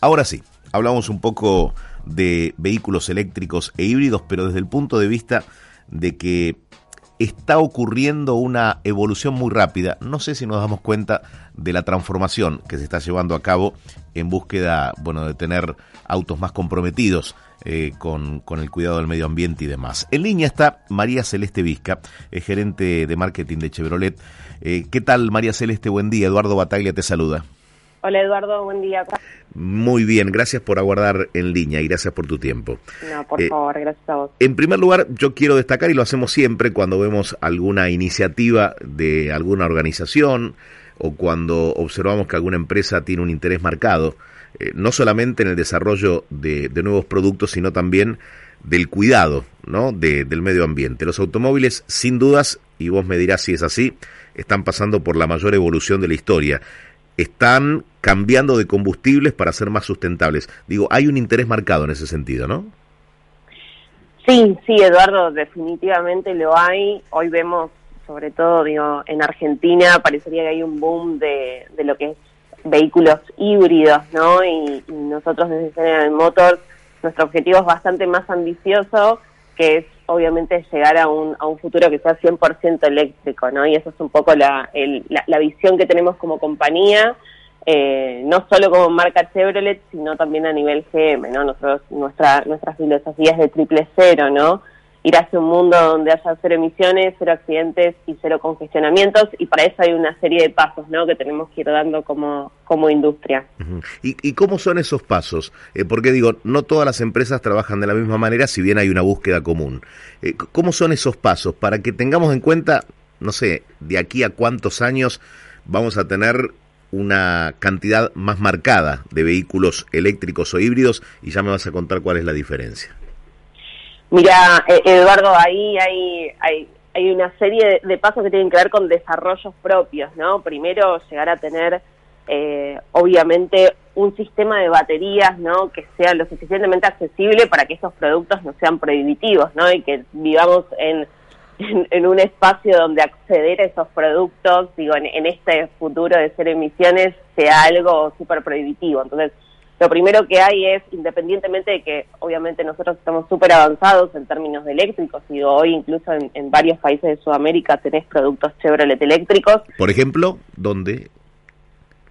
Ahora 0.00 0.24
sí, 0.24 0.42
hablamos 0.72 1.08
un 1.08 1.20
poco 1.20 1.74
de 2.04 2.54
vehículos 2.56 3.08
eléctricos 3.08 3.72
e 3.76 3.84
híbridos, 3.84 4.22
pero 4.28 4.46
desde 4.46 4.58
el 4.58 4.66
punto 4.66 4.98
de 4.98 5.08
vista 5.08 5.44
de 5.88 6.16
que 6.16 6.56
está 7.18 7.58
ocurriendo 7.58 8.34
una 8.34 8.80
evolución 8.84 9.34
muy 9.34 9.50
rápida. 9.50 9.96
No 10.00 10.20
sé 10.20 10.34
si 10.34 10.46
nos 10.46 10.58
damos 10.58 10.80
cuenta 10.80 11.22
de 11.54 11.72
la 11.72 11.82
transformación 11.82 12.60
que 12.68 12.78
se 12.78 12.84
está 12.84 12.98
llevando 12.98 13.34
a 13.34 13.42
cabo 13.42 13.74
en 14.14 14.28
búsqueda, 14.28 14.92
bueno, 15.02 15.26
de 15.26 15.34
tener 15.34 15.76
autos 16.06 16.38
más 16.38 16.52
comprometidos 16.52 17.34
eh, 17.64 17.92
con, 17.98 18.40
con, 18.40 18.60
el 18.60 18.70
cuidado 18.70 18.98
del 18.98 19.06
medio 19.06 19.26
ambiente 19.26 19.64
y 19.64 19.66
demás. 19.66 20.06
En 20.10 20.22
línea 20.22 20.46
está 20.46 20.84
María 20.90 21.24
Celeste 21.24 21.62
Vizca, 21.62 22.00
gerente 22.30 23.06
de 23.06 23.16
marketing 23.16 23.58
de 23.58 23.70
Chevrolet. 23.70 24.20
Eh, 24.60 24.86
¿Qué 24.90 25.00
tal, 25.00 25.30
María 25.30 25.52
Celeste? 25.52 25.88
Buen 25.88 26.10
día. 26.10 26.26
Eduardo 26.26 26.54
Bataglia 26.54 26.92
te 26.92 27.02
saluda. 27.02 27.44
Hola 28.06 28.20
Eduardo, 28.20 28.62
buen 28.62 28.82
día. 28.82 29.04
Muy 29.52 30.04
bien, 30.04 30.30
gracias 30.30 30.62
por 30.62 30.78
aguardar 30.78 31.28
en 31.34 31.52
línea 31.52 31.80
y 31.80 31.88
gracias 31.88 32.14
por 32.14 32.24
tu 32.28 32.38
tiempo. 32.38 32.78
No, 33.10 33.26
por 33.26 33.42
eh, 33.42 33.48
favor, 33.48 33.80
gracias 33.80 34.08
a 34.08 34.14
vos. 34.14 34.30
En 34.38 34.54
primer 34.54 34.78
lugar, 34.78 35.08
yo 35.10 35.34
quiero 35.34 35.56
destacar, 35.56 35.90
y 35.90 35.94
lo 35.94 36.02
hacemos 36.02 36.30
siempre 36.30 36.72
cuando 36.72 37.00
vemos 37.00 37.36
alguna 37.40 37.90
iniciativa 37.90 38.76
de 38.80 39.32
alguna 39.32 39.64
organización 39.64 40.54
o 40.98 41.16
cuando 41.16 41.72
observamos 41.74 42.28
que 42.28 42.36
alguna 42.36 42.54
empresa 42.54 43.00
tiene 43.00 43.22
un 43.22 43.30
interés 43.30 43.60
marcado, 43.60 44.14
eh, 44.60 44.70
no 44.72 44.92
solamente 44.92 45.42
en 45.42 45.48
el 45.48 45.56
desarrollo 45.56 46.26
de, 46.30 46.68
de, 46.68 46.82
nuevos 46.84 47.06
productos, 47.06 47.50
sino 47.50 47.72
también 47.72 48.20
del 48.62 48.88
cuidado 48.88 49.44
¿no? 49.66 49.90
De, 49.90 50.24
del 50.24 50.42
medio 50.42 50.62
ambiente. 50.62 51.06
Los 51.06 51.18
automóviles, 51.18 51.82
sin 51.88 52.20
dudas, 52.20 52.60
y 52.78 52.88
vos 52.88 53.04
me 53.04 53.18
dirás 53.18 53.40
si 53.40 53.54
es 53.54 53.64
así, 53.64 53.94
están 54.36 54.62
pasando 54.62 55.02
por 55.02 55.16
la 55.16 55.26
mayor 55.26 55.56
evolución 55.56 56.00
de 56.00 56.06
la 56.06 56.14
historia 56.14 56.60
están 57.16 57.84
cambiando 58.06 58.56
de 58.56 58.68
combustibles 58.68 59.32
para 59.32 59.50
ser 59.50 59.68
más 59.68 59.84
sustentables. 59.84 60.48
Digo, 60.68 60.86
hay 60.92 61.08
un 61.08 61.16
interés 61.16 61.48
marcado 61.48 61.86
en 61.86 61.90
ese 61.90 62.06
sentido, 62.06 62.46
¿no? 62.46 62.64
Sí, 64.24 64.56
sí, 64.64 64.76
Eduardo, 64.76 65.32
definitivamente 65.32 66.32
lo 66.32 66.56
hay. 66.56 67.02
Hoy 67.10 67.28
vemos, 67.30 67.72
sobre 68.06 68.30
todo, 68.30 68.62
digo, 68.62 69.02
en 69.06 69.24
Argentina 69.24 69.98
parecería 70.04 70.44
que 70.44 70.48
hay 70.50 70.62
un 70.62 70.78
boom 70.78 71.18
de, 71.18 71.66
de 71.76 71.82
lo 71.82 71.96
que 71.96 72.12
es 72.12 72.16
vehículos 72.62 73.18
híbridos, 73.38 74.02
¿no? 74.12 74.44
Y, 74.44 74.84
nosotros 74.86 75.50
desde 75.50 75.72
General 75.72 76.12
Motors, 76.12 76.60
nuestro 77.02 77.24
objetivo 77.24 77.58
es 77.58 77.64
bastante 77.64 78.06
más 78.06 78.30
ambicioso, 78.30 79.18
que 79.56 79.78
es 79.78 79.86
obviamente 80.06 80.64
llegar 80.72 80.96
a 80.96 81.08
un, 81.08 81.34
a 81.40 81.46
un 81.46 81.58
futuro 81.58 81.90
que 81.90 81.98
sea 81.98 82.16
100% 82.20 82.86
eléctrico, 82.86 83.50
¿no? 83.50 83.66
Y 83.66 83.74
eso 83.74 83.90
es 83.90 83.96
un 83.98 84.10
poco 84.10 84.32
la, 84.36 84.70
la, 85.26 85.38
visión 85.40 85.76
que 85.76 85.86
tenemos 85.86 86.14
como 86.18 86.38
compañía, 86.38 87.16
eh, 87.66 88.22
no 88.24 88.46
solo 88.48 88.70
como 88.70 88.90
marca 88.90 89.30
Chevrolet, 89.32 89.82
sino 89.90 90.16
también 90.16 90.46
a 90.46 90.52
nivel 90.52 90.84
GM, 90.92 91.30
¿no? 91.32 91.44
Nosotros, 91.44 91.82
nuestra, 91.90 92.42
nuestra 92.46 92.74
filosofía 92.74 93.32
es 93.32 93.38
de 93.38 93.48
triple 93.48 93.88
cero, 93.96 94.30
¿no? 94.30 94.62
ir 95.06 95.16
hacia 95.16 95.38
un 95.38 95.44
mundo 95.44 95.80
donde 95.80 96.10
haya 96.10 96.36
cero 96.42 96.56
emisiones, 96.56 97.14
cero 97.16 97.30
accidentes 97.30 97.94
y 98.08 98.16
cero 98.20 98.40
congestionamientos, 98.40 99.28
y 99.38 99.46
para 99.46 99.62
eso 99.62 99.76
hay 99.78 99.92
una 99.92 100.18
serie 100.18 100.42
de 100.42 100.50
pasos 100.50 100.88
¿no? 100.88 101.06
que 101.06 101.14
tenemos 101.14 101.48
que 101.50 101.60
ir 101.60 101.68
dando 101.68 102.02
como, 102.02 102.50
como 102.64 102.90
industria. 102.90 103.46
¿Y, 104.02 104.16
¿Y, 104.20 104.32
cómo 104.32 104.58
son 104.58 104.78
esos 104.78 105.04
pasos? 105.04 105.52
Eh, 105.74 105.84
porque 105.84 106.10
digo, 106.10 106.32
no 106.42 106.64
todas 106.64 106.86
las 106.86 107.00
empresas 107.00 107.40
trabajan 107.40 107.80
de 107.80 107.86
la 107.86 107.94
misma 107.94 108.18
manera, 108.18 108.48
si 108.48 108.62
bien 108.62 108.78
hay 108.78 108.88
una 108.88 109.02
búsqueda 109.02 109.42
común. 109.44 109.80
Eh, 110.22 110.34
¿Cómo 110.50 110.72
son 110.72 110.90
esos 110.90 111.16
pasos? 111.16 111.54
Para 111.54 111.78
que 111.78 111.92
tengamos 111.92 112.34
en 112.34 112.40
cuenta, 112.40 112.82
no 113.20 113.30
sé, 113.30 113.62
de 113.78 113.98
aquí 113.98 114.24
a 114.24 114.30
cuántos 114.30 114.82
años 114.82 115.20
vamos 115.66 115.98
a 115.98 116.08
tener 116.08 116.50
una 116.92 117.54
cantidad 117.58 118.12
más 118.14 118.38
marcada 118.38 119.02
de 119.10 119.24
vehículos 119.24 119.86
eléctricos 119.92 120.54
o 120.54 120.58
híbridos 120.58 121.02
y 121.22 121.30
ya 121.30 121.42
me 121.42 121.50
vas 121.50 121.66
a 121.66 121.72
contar 121.72 122.00
cuál 122.00 122.18
es 122.18 122.24
la 122.24 122.32
diferencia. 122.32 122.94
Mira, 124.10 124.64
eh, 124.68 124.80
Eduardo, 124.84 125.34
ahí 125.36 125.76
hay, 125.78 126.32
hay, 126.38 126.68
hay 126.94 127.10
una 127.10 127.32
serie 127.38 127.80
de, 127.82 127.98
pasos 127.98 128.22
que 128.22 128.30
tienen 128.30 128.50
que 128.50 128.56
ver 128.56 128.70
con 128.70 128.88
desarrollos 128.88 129.52
propios, 129.62 130.14
¿no? 130.16 130.42
Primero, 130.42 131.00
llegar 131.10 131.28
a 131.28 131.36
tener, 131.36 131.82
eh, 132.28 132.78
obviamente, 132.92 133.74
un 133.96 134.14
sistema 134.14 134.60
de 134.60 134.68
baterías, 134.68 135.36
¿no? 135.38 135.72
Que 135.72 135.86
sea 135.96 136.14
lo 136.14 136.24
suficientemente 136.26 136.86
accesible 136.86 137.48
para 137.48 137.66
que 137.66 137.74
esos 137.74 137.92
productos 137.94 138.44
no 138.44 138.54
sean 138.60 138.78
prohibitivos, 138.78 139.54
¿no? 139.56 139.70
Y 139.72 139.82
que 139.82 140.04
vivamos 140.12 140.66
en, 140.78 141.08
en, 141.58 142.06
un 142.06 142.18
espacio 142.18 142.76
donde 142.76 143.02
acceder 143.02 143.60
a 143.60 143.64
esos 143.64 143.88
productos, 143.88 144.70
digo, 144.76 144.94
en, 144.96 145.06
en 145.06 145.26
este 145.26 145.68
futuro 145.78 146.16
de 146.18 146.30
ser 146.30 146.48
emisiones, 146.48 147.14
sea 147.34 147.64
algo 147.64 148.12
súper 148.18 148.42
prohibitivo. 148.42 149.02
Entonces, 149.02 149.32
lo 149.78 149.88
primero 149.90 150.26
que 150.26 150.40
hay 150.40 150.66
es, 150.66 150.82
independientemente 150.90 151.70
de 151.70 151.82
que 151.82 152.06
obviamente 152.20 152.64
nosotros 152.64 152.96
estamos 152.96 153.28
súper 153.28 153.52
avanzados 153.52 154.14
en 154.14 154.26
términos 154.26 154.64
de 154.64 154.72
eléctricos, 154.72 155.22
y 155.28 155.42
hoy 155.42 155.74
incluso 155.74 156.12
en, 156.12 156.30
en, 156.34 156.50
varios 156.50 156.78
países 156.78 157.10
de 157.10 157.22
Sudamérica 157.22 157.76
tenés 157.76 158.06
productos 158.06 158.52
Chevrolet 158.62 159.00
eléctricos. 159.02 159.62
Por 159.76 159.90
ejemplo, 159.90 160.38
¿dónde? 160.56 161.10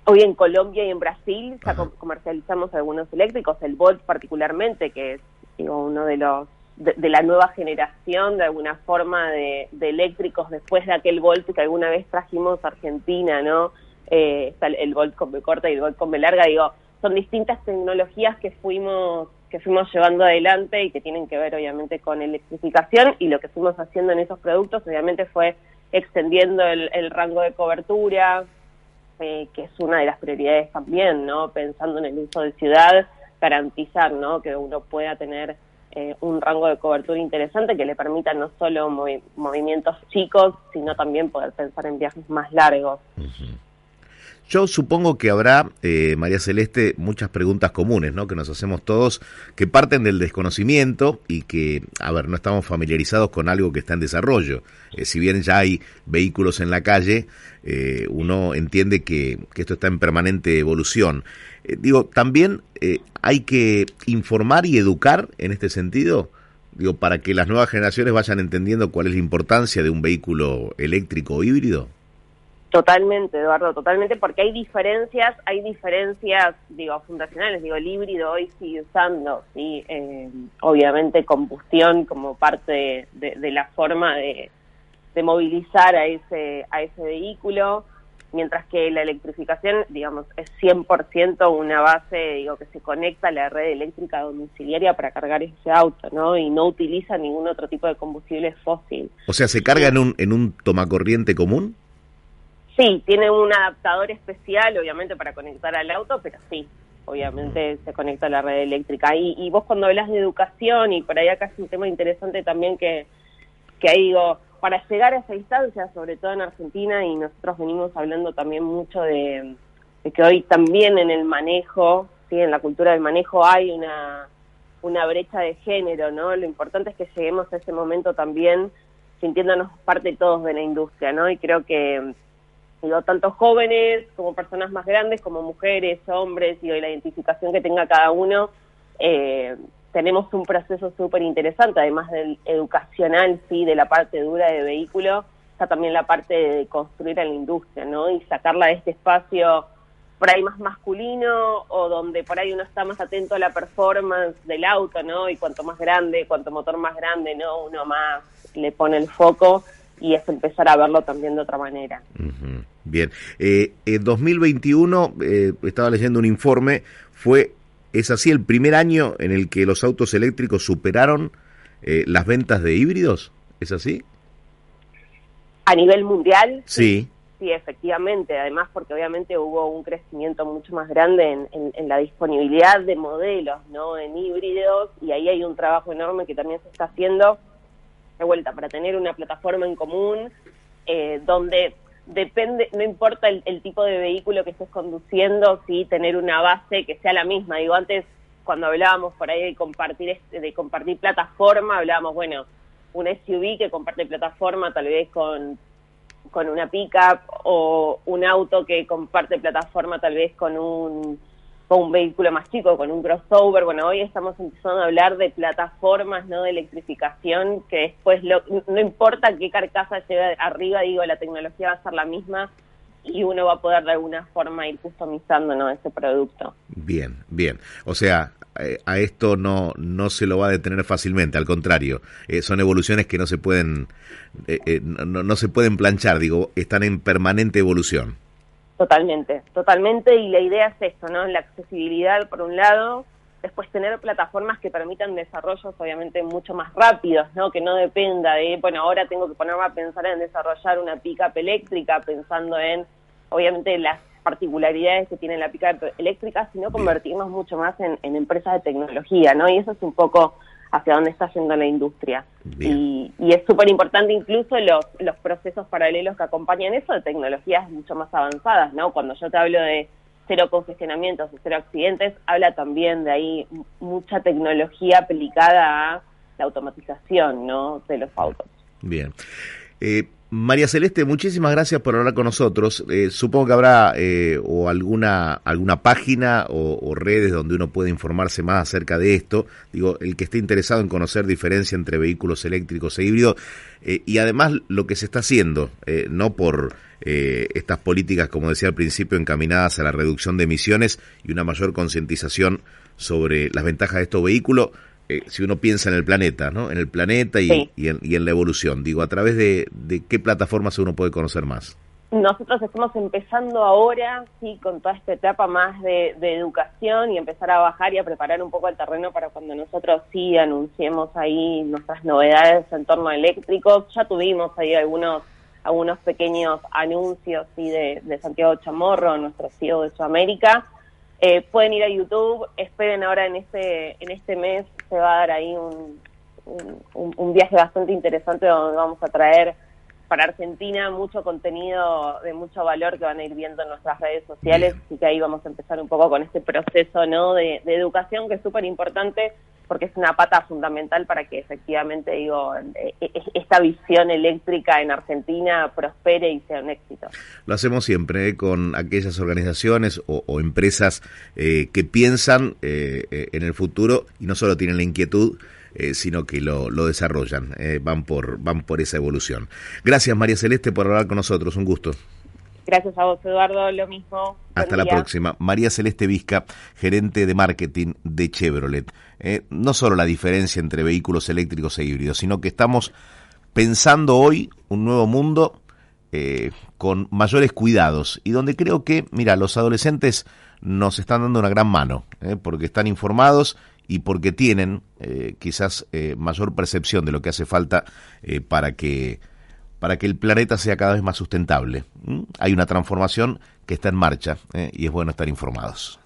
Hoy 0.06 0.22
en 0.22 0.36
Colombia 0.36 0.86
y 0.86 0.92
en 0.92 1.00
Brasil 1.00 1.60
ya 1.66 1.76
comercializamos 1.98 2.72
algunos 2.76 3.12
eléctricos, 3.12 3.58
el 3.62 3.76
Volt 3.76 4.00
particularmente, 4.02 4.92
que 4.92 5.14
es 5.14 5.22
digo, 5.58 5.86
uno 5.86 6.06
de 6.06 6.18
los 6.18 6.48
de, 6.78 7.10
la 7.10 7.22
nueva 7.22 7.50
generación 7.50 8.38
de 8.38 8.44
alguna 8.44 8.76
forma 8.86 9.32
de, 9.32 9.70
eléctricos 9.80 10.50
después 10.50 10.86
de 10.86 10.94
aquel 10.94 11.20
Volt 11.20 11.46
que 11.54 11.62
alguna 11.62 11.90
vez 11.90 12.06
trajimos 12.08 12.64
a 12.64 12.70
Argentina, 12.70 13.42
¿no? 13.42 13.72
Eh, 14.08 14.54
el, 14.62 14.94
Volt 14.94 15.16
con 15.16 15.32
B 15.32 15.42
corta 15.42 15.70
y 15.70 15.74
el 15.74 15.82
Volt 15.82 15.98
con 15.98 16.12
B 16.12 16.20
larga, 16.20 16.46
digo, 16.46 16.74
son 17.02 17.16
distintas 17.16 17.64
tecnologías 17.66 18.38
que 18.38 18.52
fuimos 18.52 19.30
que 19.50 19.60
fuimos 19.60 19.94
llevando 19.94 20.26
adelante 20.26 20.84
y 20.84 20.92
que 20.92 21.00
tienen 21.00 21.28
que 21.28 21.38
ver 21.38 21.56
obviamente 21.56 22.00
con 22.00 22.22
electrificación 22.22 23.16
y 23.20 23.30
lo 23.30 23.40
que 23.40 23.48
fuimos 23.48 23.80
haciendo 23.80 24.12
en 24.12 24.20
esos 24.20 24.40
productos 24.40 24.86
obviamente 24.86 25.26
fue 25.28 25.56
extendiendo 25.94 26.64
el, 26.64 26.90
el 26.94 27.10
rango 27.12 27.42
de 27.42 27.54
cobertura 27.54 28.44
eh, 29.20 29.48
que 29.54 29.66
es 29.66 29.72
una 29.80 30.00
de 30.00 30.08
las 30.08 30.18
prioridades 30.18 30.72
también 30.72 31.26
no 31.26 31.52
pensando 31.52 32.00
en 32.00 32.06
el 32.06 32.20
uso 32.20 32.42
de 32.42 32.52
ciudad 32.54 33.08
garantizar 33.40 34.12
no 34.12 34.42
que 34.42 34.56
uno 34.56 34.82
pueda 34.82 35.16
tener 35.16 35.56
eh, 35.96 36.16
un 36.22 36.42
rango 36.42 36.68
de 36.68 36.78
cobertura 36.78 37.20
interesante 37.20 37.78
que 37.78 37.86
le 37.86 37.96
permita 37.96 38.34
no 38.34 38.52
solo 38.60 38.90
movi 38.90 39.24
movimientos 39.36 39.96
chicos 40.10 40.56
sino 40.74 40.94
también 40.96 41.30
poder 41.30 41.54
pensar 41.54 41.86
en 41.86 42.00
viajes 42.00 42.30
más 42.30 42.52
largos. 42.52 43.00
Yo 44.48 44.68
supongo 44.68 45.18
que 45.18 45.32
habrá, 45.32 45.72
eh, 45.82 46.16
María 46.18 46.40
Celeste, 46.40 46.94
muchas 46.98 47.30
preguntas 47.30 47.72
comunes, 47.72 48.14
¿no? 48.14 48.28
Que 48.28 48.36
nos 48.36 48.48
hacemos 48.48 48.86
todos, 48.86 49.20
que 49.56 49.66
parten 49.66 50.04
del 50.04 50.20
desconocimiento 50.20 51.20
y 51.28 51.42
que, 51.42 51.84
a 52.00 52.12
ver, 52.12 52.30
no 52.30 52.36
estamos 52.36 52.64
familiarizados 52.64 53.32
con 53.32 53.50
algo 53.50 53.72
que 53.72 53.80
está 53.80 53.96
en 53.96 54.02
desarrollo. 54.02 54.62
Eh, 54.96 55.06
si 55.06 55.20
bien 55.20 55.42
ya 55.42 55.58
hay 55.58 55.82
vehículos 56.06 56.60
en 56.60 56.70
la 56.70 56.82
calle, 56.82 57.28
eh, 57.64 58.06
uno 58.10 58.54
entiende 58.54 59.04
que, 59.04 59.40
esto 59.56 59.74
está 59.74 59.88
en 59.88 59.98
permanente 59.98 60.60
evolución. 60.60 61.24
Eh, 61.64 61.78
digo, 61.80 62.06
también 62.06 62.62
hay 63.24 63.40
que 63.40 63.88
informar 64.06 64.68
y 64.68 64.78
educar 64.78 65.30
en 65.40 65.54
este 65.54 65.70
sentido, 65.70 66.30
digo, 66.74 66.98
para 66.98 67.20
que 67.20 67.34
las 67.34 67.48
nuevas 67.48 67.70
generaciones 67.70 68.14
vayan 68.14 68.40
entendiendo 68.40 68.92
cuál 68.92 69.08
es 69.08 69.14
la 69.14 69.20
importancia 69.20 69.82
de 69.82 69.90
un 69.90 70.04
vehículo 70.04 70.76
eléctrico 70.78 71.36
o 71.36 71.44
híbrido. 71.44 71.90
Totalmente, 72.76 73.40
Eduardo, 73.40 73.74
totalmente, 73.74 74.18
porque 74.18 74.42
hay 74.42 74.52
diferencias, 74.52 75.34
hay 75.46 75.62
diferencias, 75.62 76.56
digo, 76.68 77.00
fundacionales, 77.08 77.64
digo, 77.64 77.78
el 77.78 77.88
híbrido 77.88 78.34
hoy 78.34 78.52
sigue 78.60 78.82
usando, 78.82 79.46
sí, 79.54 79.86
eh, 79.88 80.30
obviamente 80.60 81.24
combustión 81.24 82.04
como 82.04 82.36
parte 82.36 83.08
de, 83.14 83.52
la 83.54 83.68
forma 83.78 84.18
de, 84.18 84.52
de, 85.14 85.24
movilizar 85.24 85.96
a 85.96 86.06
ese, 86.06 86.66
a 86.70 86.82
ese 86.82 87.02
vehículo, 87.02 87.86
mientras 88.34 88.66
que 88.66 88.92
la 88.92 89.04
electrificación, 89.04 89.86
digamos, 89.88 90.26
es 90.36 90.52
100% 90.62 91.50
una 91.58 91.80
base, 91.80 92.18
digo, 92.34 92.58
que 92.58 92.66
se 92.66 92.82
conecta 92.82 93.30
a 93.30 93.32
la 93.32 93.48
red 93.48 93.72
eléctrica 93.72 94.20
domiciliaria 94.20 94.96
para 94.96 95.12
cargar 95.12 95.44
ese 95.44 95.72
auto, 95.72 96.10
¿no? 96.12 96.36
Y 96.36 96.50
no 96.50 96.68
utiliza 96.68 97.18
ningún 97.18 97.48
otro 97.48 97.70
tipo 97.70 97.88
de 97.88 97.96
combustible 97.96 98.54
fósil. 98.66 99.10
O 99.30 99.32
sea, 99.32 99.48
¿se 99.48 99.64
carga 99.64 99.88
en 99.88 99.98
un, 99.98 100.16
en 100.18 100.34
un 100.34 100.52
tomacorriente 100.52 101.36
común? 101.36 101.78
Sí, 102.78 103.02
tiene 103.06 103.32
un 103.32 103.54
adaptador 103.54 104.12
especial, 104.12 104.78
obviamente, 104.78 105.16
para 105.16 105.34
conectar 105.34 105.76
al 105.76 105.90
auto, 105.92 106.20
pero 106.22 106.38
sí, 106.50 106.68
obviamente 107.06 107.78
se 107.86 107.94
conecta 107.94 108.26
a 108.26 108.30
la 108.30 108.42
red 108.42 108.64
eléctrica. 108.64 109.16
Y, 109.16 109.36
y 109.38 109.50
vos 109.50 109.64
cuando 109.64 109.88
hablas 109.88 110.10
de 110.10 110.18
educación, 110.18 110.92
y 110.92 111.02
por 111.02 111.18
ahí 111.18 111.30
acá 111.30 111.46
es 111.46 111.58
un 111.58 111.70
tema 111.70 111.88
interesante 111.88 112.44
también 112.44 112.78
que, 112.78 113.08
que 113.80 113.90
ahí 113.90 114.08
digo, 114.08 114.40
para 114.60 114.86
llegar 114.88 115.14
a 115.14 115.20
esa 115.20 115.36
instancia, 115.36 115.90
sobre 115.94 116.18
todo 116.18 116.34
en 116.34 116.42
Argentina, 116.42 117.06
y 117.06 117.16
nosotros 117.16 117.58
venimos 117.60 117.96
hablando 117.96 118.34
también 118.34 118.64
mucho 118.64 119.02
de, 119.02 119.56
que 120.14 120.24
hoy 120.24 120.42
también 120.42 120.98
en 120.98 121.12
el 121.12 121.24
manejo, 121.24 122.10
¿sí? 122.30 122.40
en 122.40 122.52
la 122.52 122.60
cultura 122.60 122.92
del 122.92 123.00
manejo 123.00 123.46
hay 123.46 123.72
una, 123.72 124.28
una 124.82 125.06
brecha 125.06 125.40
de 125.40 125.56
género, 125.56 126.12
¿no? 126.12 126.36
Lo 126.36 126.46
importante 126.46 126.90
es 126.90 126.96
que 126.96 127.10
lleguemos 127.16 127.52
a 127.54 127.58
ese 127.58 127.72
momento 127.72 128.14
también 128.14 128.72
sintiéndonos 129.22 129.72
parte 129.86 130.16
todos 130.16 130.44
de 130.44 130.54
la 130.54 130.62
industria, 130.62 131.12
¿no? 131.12 131.30
Y 131.30 131.38
creo 131.38 131.64
que 131.64 132.14
digo, 132.86 133.02
tanto 133.02 133.32
jóvenes 133.32 134.08
como 134.16 134.34
personas 134.34 134.72
más 134.72 134.86
grandes, 134.86 135.22
como 135.22 135.42
mujeres, 135.42 136.00
hombres, 136.08 136.58
y 136.62 136.68
la 136.68 136.90
identificación 136.90 137.52
que 137.52 137.62
tenga 137.62 137.88
cada 137.88 138.12
uno, 138.12 138.50
eh, 139.00 139.56
tenemos 139.92 140.34
un 140.34 140.44
proceso 140.44 140.92
súper 140.98 141.22
interesante, 141.22 141.80
además 141.80 142.12
del 142.12 142.38
educacional, 142.46 143.40
sí, 143.48 143.66
de 143.66 143.76
la 143.76 143.86
parte 143.86 144.22
dura 144.22 144.52
de 144.52 144.64
vehículo, 144.64 145.26
está 145.52 145.68
también 145.68 145.94
la 145.94 146.04
parte 146.04 146.34
de 146.34 146.68
construir 146.68 147.20
a 147.20 147.24
la 147.24 147.34
industria, 147.34 147.86
¿no? 147.86 148.10
Y 148.10 148.20
sacarla 148.22 148.68
de 148.68 148.74
este 148.74 148.92
espacio 148.92 149.66
por 150.20 150.30
ahí 150.30 150.44
más 150.44 150.60
masculino 150.60 151.66
o 151.68 151.90
donde 151.90 152.24
por 152.24 152.40
ahí 152.40 152.52
uno 152.52 152.64
está 152.64 152.84
más 152.84 153.00
atento 153.00 153.36
a 153.36 153.40
la 153.40 153.52
performance 153.52 154.36
del 154.46 154.66
auto, 154.66 155.02
¿no? 155.04 155.30
Y 155.30 155.38
cuanto 155.38 155.64
más 155.64 155.78
grande, 155.78 156.26
cuanto 156.28 156.52
motor 156.52 156.78
más 156.78 156.96
grande, 156.96 157.36
¿no? 157.36 157.66
Uno 157.66 157.86
más 157.86 158.24
le 158.54 158.72
pone 158.72 158.98
el 158.98 159.10
foco 159.10 159.64
y 160.00 160.16
es 160.16 160.28
empezar 160.28 160.68
a 160.68 160.78
verlo 160.78 161.02
también 161.02 161.36
de 161.36 161.42
otra 161.42 161.58
manera. 161.58 162.02
Bien, 162.84 163.12
eh, 163.40 163.74
en 163.86 164.04
2021 164.04 165.14
eh, 165.22 165.54
estaba 165.64 165.90
leyendo 165.90 166.20
un 166.20 166.26
informe, 166.26 166.84
fue 167.14 167.52
¿Es 167.96 168.12
así 168.12 168.30
el 168.30 168.44
primer 168.44 168.76
año 168.76 169.14
en 169.20 169.32
el 169.32 169.48
que 169.48 169.66
los 169.66 169.86
autos 169.86 170.14
eléctricos 170.14 170.66
superaron 170.66 171.32
eh, 171.82 172.04
las 172.08 172.26
ventas 172.26 172.62
de 172.62 172.76
híbridos? 172.76 173.32
¿Es 173.62 173.72
así? 173.72 174.04
A 175.64 175.76
nivel 175.76 176.04
mundial. 176.04 176.62
Sí. 176.66 177.08
Sí, 177.40 177.50
efectivamente. 177.54 178.38
Además, 178.38 178.68
porque 178.74 178.94
obviamente 178.94 179.38
hubo 179.38 179.68
un 179.68 179.84
crecimiento 179.84 180.46
mucho 180.46 180.76
más 180.76 180.90
grande 180.90 181.48
en, 181.54 181.88
la 181.88 182.00
disponibilidad 182.00 182.82
de 182.82 182.98
modelos, 182.98 183.66
¿no? 183.70 183.98
En 183.98 184.18
híbridos, 184.18 184.90
y 185.02 185.14
ahí 185.14 185.30
hay 185.30 185.46
un 185.46 185.56
trabajo 185.56 185.94
enorme 185.94 186.26
que 186.26 186.36
también 186.36 186.60
se 186.64 186.68
está 186.68 186.86
haciendo, 186.86 187.38
de 188.18 188.26
vuelta, 188.26 188.54
para 188.54 188.70
tener 188.70 188.96
una 188.96 189.14
plataforma 189.14 189.66
en 189.66 189.76
común, 189.76 190.32
eh, 190.86 191.22
donde 191.26 191.76
depende, 192.06 192.70
no 192.74 192.84
importa 192.84 193.28
el, 193.30 193.62
tipo 193.62 193.84
de 193.84 193.98
vehículo 193.98 194.44
que 194.44 194.52
estés 194.52 194.70
conduciendo, 194.70 195.62
sí 195.68 195.86
tener 195.86 196.18
una 196.18 196.42
base 196.42 196.86
que 196.86 196.98
sea 196.98 197.14
la 197.14 197.24
misma. 197.24 197.58
Digo, 197.58 197.74
antes 197.74 198.06
cuando 198.44 198.68
hablábamos 198.68 199.14
por 199.16 199.30
ahí 199.30 199.44
de 199.44 199.56
compartir 199.56 200.20
de 200.32 200.54
compartir 200.54 200.98
plataforma, 200.98 201.80
hablábamos, 201.80 202.14
bueno, 202.14 202.46
un 202.94 203.08
SUV 203.08 203.58
que 203.58 203.70
comparte 203.72 204.06
plataforma 204.06 204.72
tal 204.72 204.86
vez 204.86 205.10
con 205.10 205.58
con 206.32 206.50
una 206.50 206.68
pickup 206.68 207.22
o 207.44 208.00
un 208.06 208.26
auto 208.26 208.66
que 208.66 208.86
comparte 208.88 209.40
plataforma 209.40 210.00
tal 210.00 210.16
vez 210.16 210.34
con 210.34 210.58
un 210.58 211.20
con 211.68 211.84
un 211.84 211.92
vehículo 211.92 212.32
más 212.32 212.50
chico, 212.50 212.78
con 212.78 212.92
un 212.92 213.02
crossover. 213.02 213.64
Bueno, 213.64 213.88
hoy 213.88 214.02
estamos 214.02 214.40
empezando 214.40 214.82
a 214.82 214.86
hablar 214.86 215.18
de 215.18 215.32
plataformas, 215.32 216.28
¿no? 216.28 216.44
De 216.44 216.52
electrificación, 216.52 217.64
que 217.70 217.78
después 217.78 218.22
no 218.24 218.80
importa 218.80 219.36
qué 219.38 219.50
carcasa 219.50 220.06
lleve 220.08 220.36
arriba, 220.40 220.82
digo, 220.82 221.04
la 221.06 221.18
tecnología 221.18 221.70
va 221.70 221.74
a 221.74 221.84
ser 221.84 221.94
la 221.94 222.06
misma 222.06 222.52
y 223.06 223.24
uno 223.24 223.46
va 223.46 223.54
a 223.54 223.62
poder 223.62 223.84
de 223.84 223.92
alguna 223.92 224.26
forma 224.34 224.68
ir 224.68 224.80
customizando 224.80 225.56
¿no? 225.56 225.70
ese 225.70 225.90
producto. 225.90 226.56
Bien, 226.70 227.18
bien. 227.30 227.60
O 227.86 227.94
sea, 227.94 228.32
eh, 228.60 228.80
a 228.86 228.98
esto 228.98 229.38
no, 229.38 229.74
no 229.78 230.10
se 230.10 230.26
lo 230.26 230.38
va 230.40 230.48
a 230.48 230.52
detener 230.52 230.84
fácilmente, 230.84 231.38
al 231.38 231.46
contrario, 231.46 232.02
eh, 232.28 232.42
son 232.42 232.60
evoluciones 232.60 233.06
que 233.06 233.18
no 233.18 233.28
se 233.28 233.38
pueden, 233.38 233.88
eh, 234.48 234.82
no, 234.84 235.24
no 235.24 235.36
se 235.36 235.50
pueden 235.50 235.78
planchar, 235.78 236.20
digo, 236.20 236.52
están 236.56 236.84
en 236.84 237.00
permanente 237.00 237.60
evolución. 237.60 238.16
Totalmente, 238.78 239.42
totalmente, 239.54 240.16
y 240.16 240.28
la 240.30 240.40
idea 240.40 240.68
es 240.68 240.94
esto, 240.94 241.08
¿no? 241.08 241.26
La 241.28 241.40
accesibilidad 241.40 242.28
por 242.28 242.42
un 242.42 242.58
lado, 242.58 243.06
después 243.42 243.70
tener 243.70 243.98
plataformas 244.00 244.60
que 244.60 244.70
permitan 244.70 245.16
desarrollos 245.16 245.74
obviamente 245.78 246.22
mucho 246.24 246.54
más 246.54 246.74
rápidos, 246.74 247.28
¿no? 247.36 247.52
Que 247.52 247.62
no 247.62 247.76
dependa 247.76 248.34
de, 248.34 248.58
bueno, 248.60 248.82
ahora 248.82 249.08
tengo 249.08 249.30
que 249.30 249.36
ponerme 249.36 249.64
a 249.64 249.70
pensar 249.70 250.06
en 250.08 250.20
desarrollar 250.20 250.80
una 250.80 250.98
pickup 250.98 251.32
eléctrica 251.36 252.02
pensando 252.02 252.60
en, 252.60 252.86
obviamente, 253.30 253.78
las 253.78 254.00
particularidades 254.26 255.08
que 255.08 255.18
tiene 255.18 255.38
la 255.38 255.50
pickup 255.50 255.94
eléctrica, 256.00 256.50
sino 256.52 256.72
convertirnos 256.72 257.30
mucho 257.30 257.58
más 257.58 257.80
en, 257.80 258.00
en 258.02 258.16
empresas 258.16 258.56
de 258.56 258.60
tecnología, 258.72 259.36
¿no? 259.36 259.48
Y 259.48 259.60
eso 259.60 259.72
es 259.72 259.78
un 259.82 259.94
poco 259.94 260.34
hacia 260.72 260.96
dónde 260.96 261.12
está 261.12 261.32
yendo 261.32 261.56
la 261.56 261.66
industria. 261.66 262.26
Y, 262.60 263.14
es 263.20 263.44
súper 263.48 263.70
importante 263.70 264.14
incluso 264.14 264.58
los, 264.60 264.86
los 265.00 265.16
procesos 265.18 265.68
paralelos 265.68 266.18
que 266.18 266.24
acompañan 266.24 266.74
eso 266.74 266.94
de 266.94 267.02
tecnologías 267.02 267.70
mucho 267.70 267.94
más 267.96 268.12
avanzadas, 268.12 268.74
¿no? 268.74 268.92
Cuando 268.92 269.14
yo 269.14 269.30
te 269.30 269.38
hablo 269.38 269.62
de 269.62 269.88
cero 270.28 270.50
congestionamientos 270.50 271.32
y 271.34 271.38
cero 271.44 271.58
accidentes, 271.58 272.14
habla 272.26 272.56
también 272.56 273.04
de 273.04 273.12
ahí 273.12 273.48
mucha 273.80 274.22
tecnología 274.22 275.00
aplicada 275.00 275.94
a 275.94 276.02
la 276.38 276.46
automatización, 276.46 277.46
¿no? 277.46 277.84
De 277.88 278.00
los 278.00 278.10
autos. 278.16 278.48
Bien. 278.82 279.14
Eh, 279.80 280.10
María 280.32 280.68
Celeste, 280.68 281.06
muchísimas 281.06 281.52
gracias 281.52 281.82
por 281.82 281.96
hablar 281.96 282.16
con 282.16 282.26
nosotros. 282.26 282.84
Eh, 282.90 283.10
supongo 283.12 283.46
que 283.46 283.54
habrá 283.54 283.94
eh, 283.96 284.40
o 284.44 284.70
alguna 284.70 285.34
alguna 285.34 285.84
página 285.84 286.48
o, 286.50 286.96
redes 286.96 287.32
donde 287.32 287.54
uno 287.54 287.72
puede 287.72 287.92
informarse 287.92 288.42
más 288.42 288.64
acerca 288.64 288.98
de 288.98 289.14
esto. 289.14 289.46
Digo, 289.72 290.00
el 290.02 290.16
que 290.16 290.24
esté 290.24 290.40
interesado 290.40 290.82
en 290.82 290.88
conocer 290.88 291.28
diferencia 291.28 291.76
entre 291.76 292.00
vehículos 292.00 292.44
eléctricos 292.44 292.98
e 292.98 293.04
híbridos 293.04 293.36
eh, 293.84 294.02
y 294.08 294.18
además 294.18 294.54
lo 294.68 294.88
que 294.88 294.96
se 294.96 295.06
está 295.06 295.20
haciendo, 295.20 295.70
no 296.10 296.34
por 296.34 296.76
estas 297.02 297.78
políticas, 297.78 298.30
como 298.30 298.50
decía 298.50 298.70
al 298.70 298.74
principio, 298.74 299.16
encaminadas 299.20 299.78
a 299.78 299.84
la 299.84 299.92
reducción 299.92 300.38
de 300.38 300.46
emisiones 300.46 301.00
y 301.24 301.34
una 301.34 301.44
mayor 301.44 301.72
concientización 301.72 302.62
sobre 302.98 303.52
las 303.52 303.64
ventajas 303.64 303.98
de 303.98 304.04
estos 304.04 304.24
vehículos, 304.24 304.70
eh, 305.08 305.22
si 305.28 305.44
uno 305.44 305.58
piensa 305.58 305.90
en 305.90 305.96
el 305.96 306.04
planeta, 306.04 306.50
¿no? 306.50 306.72
En 306.72 306.78
el 306.78 306.88
planeta 306.88 307.40
y, 307.40 307.72
y, 307.76 307.88
en, 307.88 308.26
la 308.26 308.32
evolución. 308.32 308.84
Digo, 308.84 309.02
¿a 309.04 309.08
través 309.08 309.38
de, 309.38 309.68
qué 310.10 310.20
plataformas 310.20 310.80
uno 310.80 310.94
puede 310.94 311.12
conocer 311.12 311.46
más? 311.46 311.78
Nosotros 312.12 312.62
estamos 312.62 312.96
empezando 312.96 313.64
ahora, 313.64 314.26
sí, 314.40 314.60
con 314.64 314.82
toda 314.82 314.96
esta 314.96 315.14
etapa 315.14 315.48
más 315.48 315.80
de, 315.84 316.16
educación 316.22 317.12
y 317.12 317.18
empezar 317.18 317.52
a 317.52 317.60
bajar 317.60 317.94
y 317.94 318.00
a 318.00 318.04
preparar 318.04 318.42
un 318.42 318.50
poco 318.50 318.68
el 318.68 318.78
terreno 318.78 319.12
para 319.12 319.30
cuando 319.30 319.54
nosotros 319.54 320.02
sí 320.12 320.38
anunciemos 320.38 321.10
ahí 321.16 321.62
nuestras 321.64 322.04
novedades 322.04 322.66
en 322.72 322.86
torno 322.86 323.10
a 323.10 323.16
eléctricos. 323.16 323.86
Ya 323.94 324.06
tuvimos 324.06 324.58
ahí 324.58 324.74
algunos 324.74 325.24
algunos 325.64 325.98
pequeños 326.00 326.60
anuncios 326.70 327.48
sí, 327.56 327.70
de, 327.70 328.00
de 328.04 328.20
Santiago 328.20 328.56
Chamorro, 328.58 329.18
nuestro 329.18 329.50
CEO 329.50 329.82
de 329.82 329.90
Sudamérica, 329.90 330.68
eh, 331.20 331.42
pueden 331.42 331.74
ir 331.74 331.84
a 331.84 331.90
YouTube, 331.90 332.48
esperen 332.58 333.04
ahora 333.04 333.26
en 333.26 333.38
este, 333.38 333.96
en 334.04 334.12
este 334.12 334.36
mes, 334.36 334.66
se 334.90 334.96
va 334.96 335.16
a 335.16 335.20
dar 335.20 335.32
ahí 335.32 335.56
un, 335.56 336.00
un, 336.94 337.34
viaje 337.34 337.56
bastante 337.56 337.92
interesante 337.92 338.46
donde 338.46 338.78
vamos 338.78 339.02
a 339.02 339.08
traer 339.08 339.56
para 340.08 340.26
Argentina 340.26 340.92
mucho 340.92 341.24
contenido 341.24 342.20
de 342.22 342.34
mucho 342.34 342.64
valor 342.64 342.98
que 343.00 343.06
van 343.06 343.20
a 343.20 343.24
ir 343.24 343.34
viendo 343.34 343.64
en 343.64 343.70
nuestras 343.70 344.00
redes 344.00 344.24
sociales, 344.26 344.76
así 344.86 344.98
que 344.98 345.06
ahí 345.06 345.20
vamos 345.20 345.44
a 345.46 345.50
empezar 345.50 345.82
un 345.82 345.88
poco 345.88 346.10
con 346.10 346.22
este 346.22 346.42
proceso 346.42 347.06
¿no? 347.08 347.34
de, 347.34 347.62
de 347.66 347.76
educación 347.76 348.28
que 348.28 348.36
es 348.36 348.42
súper 348.42 348.66
importante 348.66 349.34
porque 349.68 349.86
es 349.86 349.92
una 349.96 350.16
pata 350.16 350.42
fundamental 350.48 351.06
para 351.06 351.28
que 351.28 351.40
efectivamente, 351.40 352.12
digo, 352.12 352.56
e, 352.56 352.94
e, 353.02 353.12
esta 353.34 353.60
visión 353.60 354.12
eléctrica 354.12 354.82
en 354.82 354.92
Argentina 354.92 355.72
prospere 355.76 356.32
y 356.32 356.40
sea 356.42 356.62
un 356.62 356.70
éxito. 356.70 357.08
Lo 357.46 357.56
hacemos 357.56 357.86
siempre 357.86 358.30
¿eh? 358.30 358.36
con 358.36 358.76
aquellas 358.76 359.20
organizaciones 359.20 360.02
o, 360.08 360.40
empresas 360.40 361.02
eh, 361.36 361.70
que 361.74 361.84
piensan 361.84 362.56
eh, 362.62 363.30
en 363.32 363.44
el 363.44 363.54
futuro 363.54 364.06
y 364.20 364.26
no 364.26 364.36
solo 364.36 364.58
tienen 364.58 364.78
la 364.78 364.84
inquietud, 364.84 365.38
sino 365.92 366.24
que 366.26 366.40
lo, 366.40 366.70
lo 366.70 366.86
desarrollan, 366.86 367.54
van, 367.82 368.06
por, 368.06 368.40
van 368.40 368.62
por 368.62 368.80
esa 368.80 368.96
evolución. 368.96 369.50
Gracias 369.84 370.16
María 370.16 370.38
Celeste 370.38 370.72
por 370.72 370.88
hablar 370.88 371.06
con 371.06 371.18
nosotros, 371.18 371.58
un 371.58 371.66
gusto. 371.66 371.92
Gracias 372.66 372.98
a 372.98 373.06
vos, 373.06 373.20
Eduardo, 373.24 373.72
lo 373.72 373.88
mismo. 373.88 374.38
Hasta 374.56 374.76
la 374.76 374.86
próxima. 374.86 375.36
María 375.38 375.70
Celeste 375.70 376.08
Vizca, 376.08 376.46
gerente 376.76 377.26
de 377.26 377.36
marketing 377.36 377.94
de 378.04 378.32
Chevrolet. 378.32 378.92
Eh, 379.20 379.46
no 379.52 379.74
solo 379.74 379.96
la 379.96 380.06
diferencia 380.06 380.60
entre 380.60 380.82
vehículos 380.82 381.30
eléctricos 381.30 381.78
e 381.78 381.84
híbridos, 381.84 382.18
sino 382.18 382.42
que 382.42 382.48
estamos 382.48 382.92
pensando 383.54 384.18
hoy 384.18 384.50
un 384.68 384.84
nuevo 384.84 385.06
mundo 385.06 385.62
eh, 386.12 386.52
con 386.78 387.08
mayores 387.12 387.52
cuidados 387.52 388.20
y 388.24 388.32
donde 388.32 388.56
creo 388.56 388.84
que, 388.84 389.06
mira, 389.12 389.36
los 389.36 389.58
adolescentes 389.58 390.26
nos 390.62 390.98
están 390.98 391.22
dando 391.22 391.40
una 391.40 391.50
gran 391.50 391.68
mano, 391.68 392.06
eh, 392.22 392.36
porque 392.36 392.66
están 392.66 392.88
informados 392.88 393.58
y 393.88 394.00
porque 394.00 394.32
tienen 394.32 394.82
quizás 395.38 395.86
mayor 396.18 396.56
percepción 396.56 397.06
de 397.06 397.12
lo 397.12 397.22
que 397.22 397.30
hace 397.30 397.46
falta 397.46 397.86
para 398.48 398.72
que 398.72 399.20
para 399.80 399.98
que 399.98 400.06
el 400.06 400.16
planeta 400.16 400.58
sea 400.58 400.78
cada 400.78 400.94
vez 400.94 401.04
más 401.04 401.18
sustentable. 401.18 401.84
¿Mm? 402.04 402.22
Hay 402.40 402.54
una 402.54 402.66
transformación 402.66 403.40
que 403.66 403.74
está 403.74 403.90
en 403.90 403.96
marcha 403.96 404.38
¿eh? 404.54 404.72
y 404.74 404.86
es 404.86 404.92
bueno 404.92 405.12
estar 405.12 405.28
informados. 405.28 406.00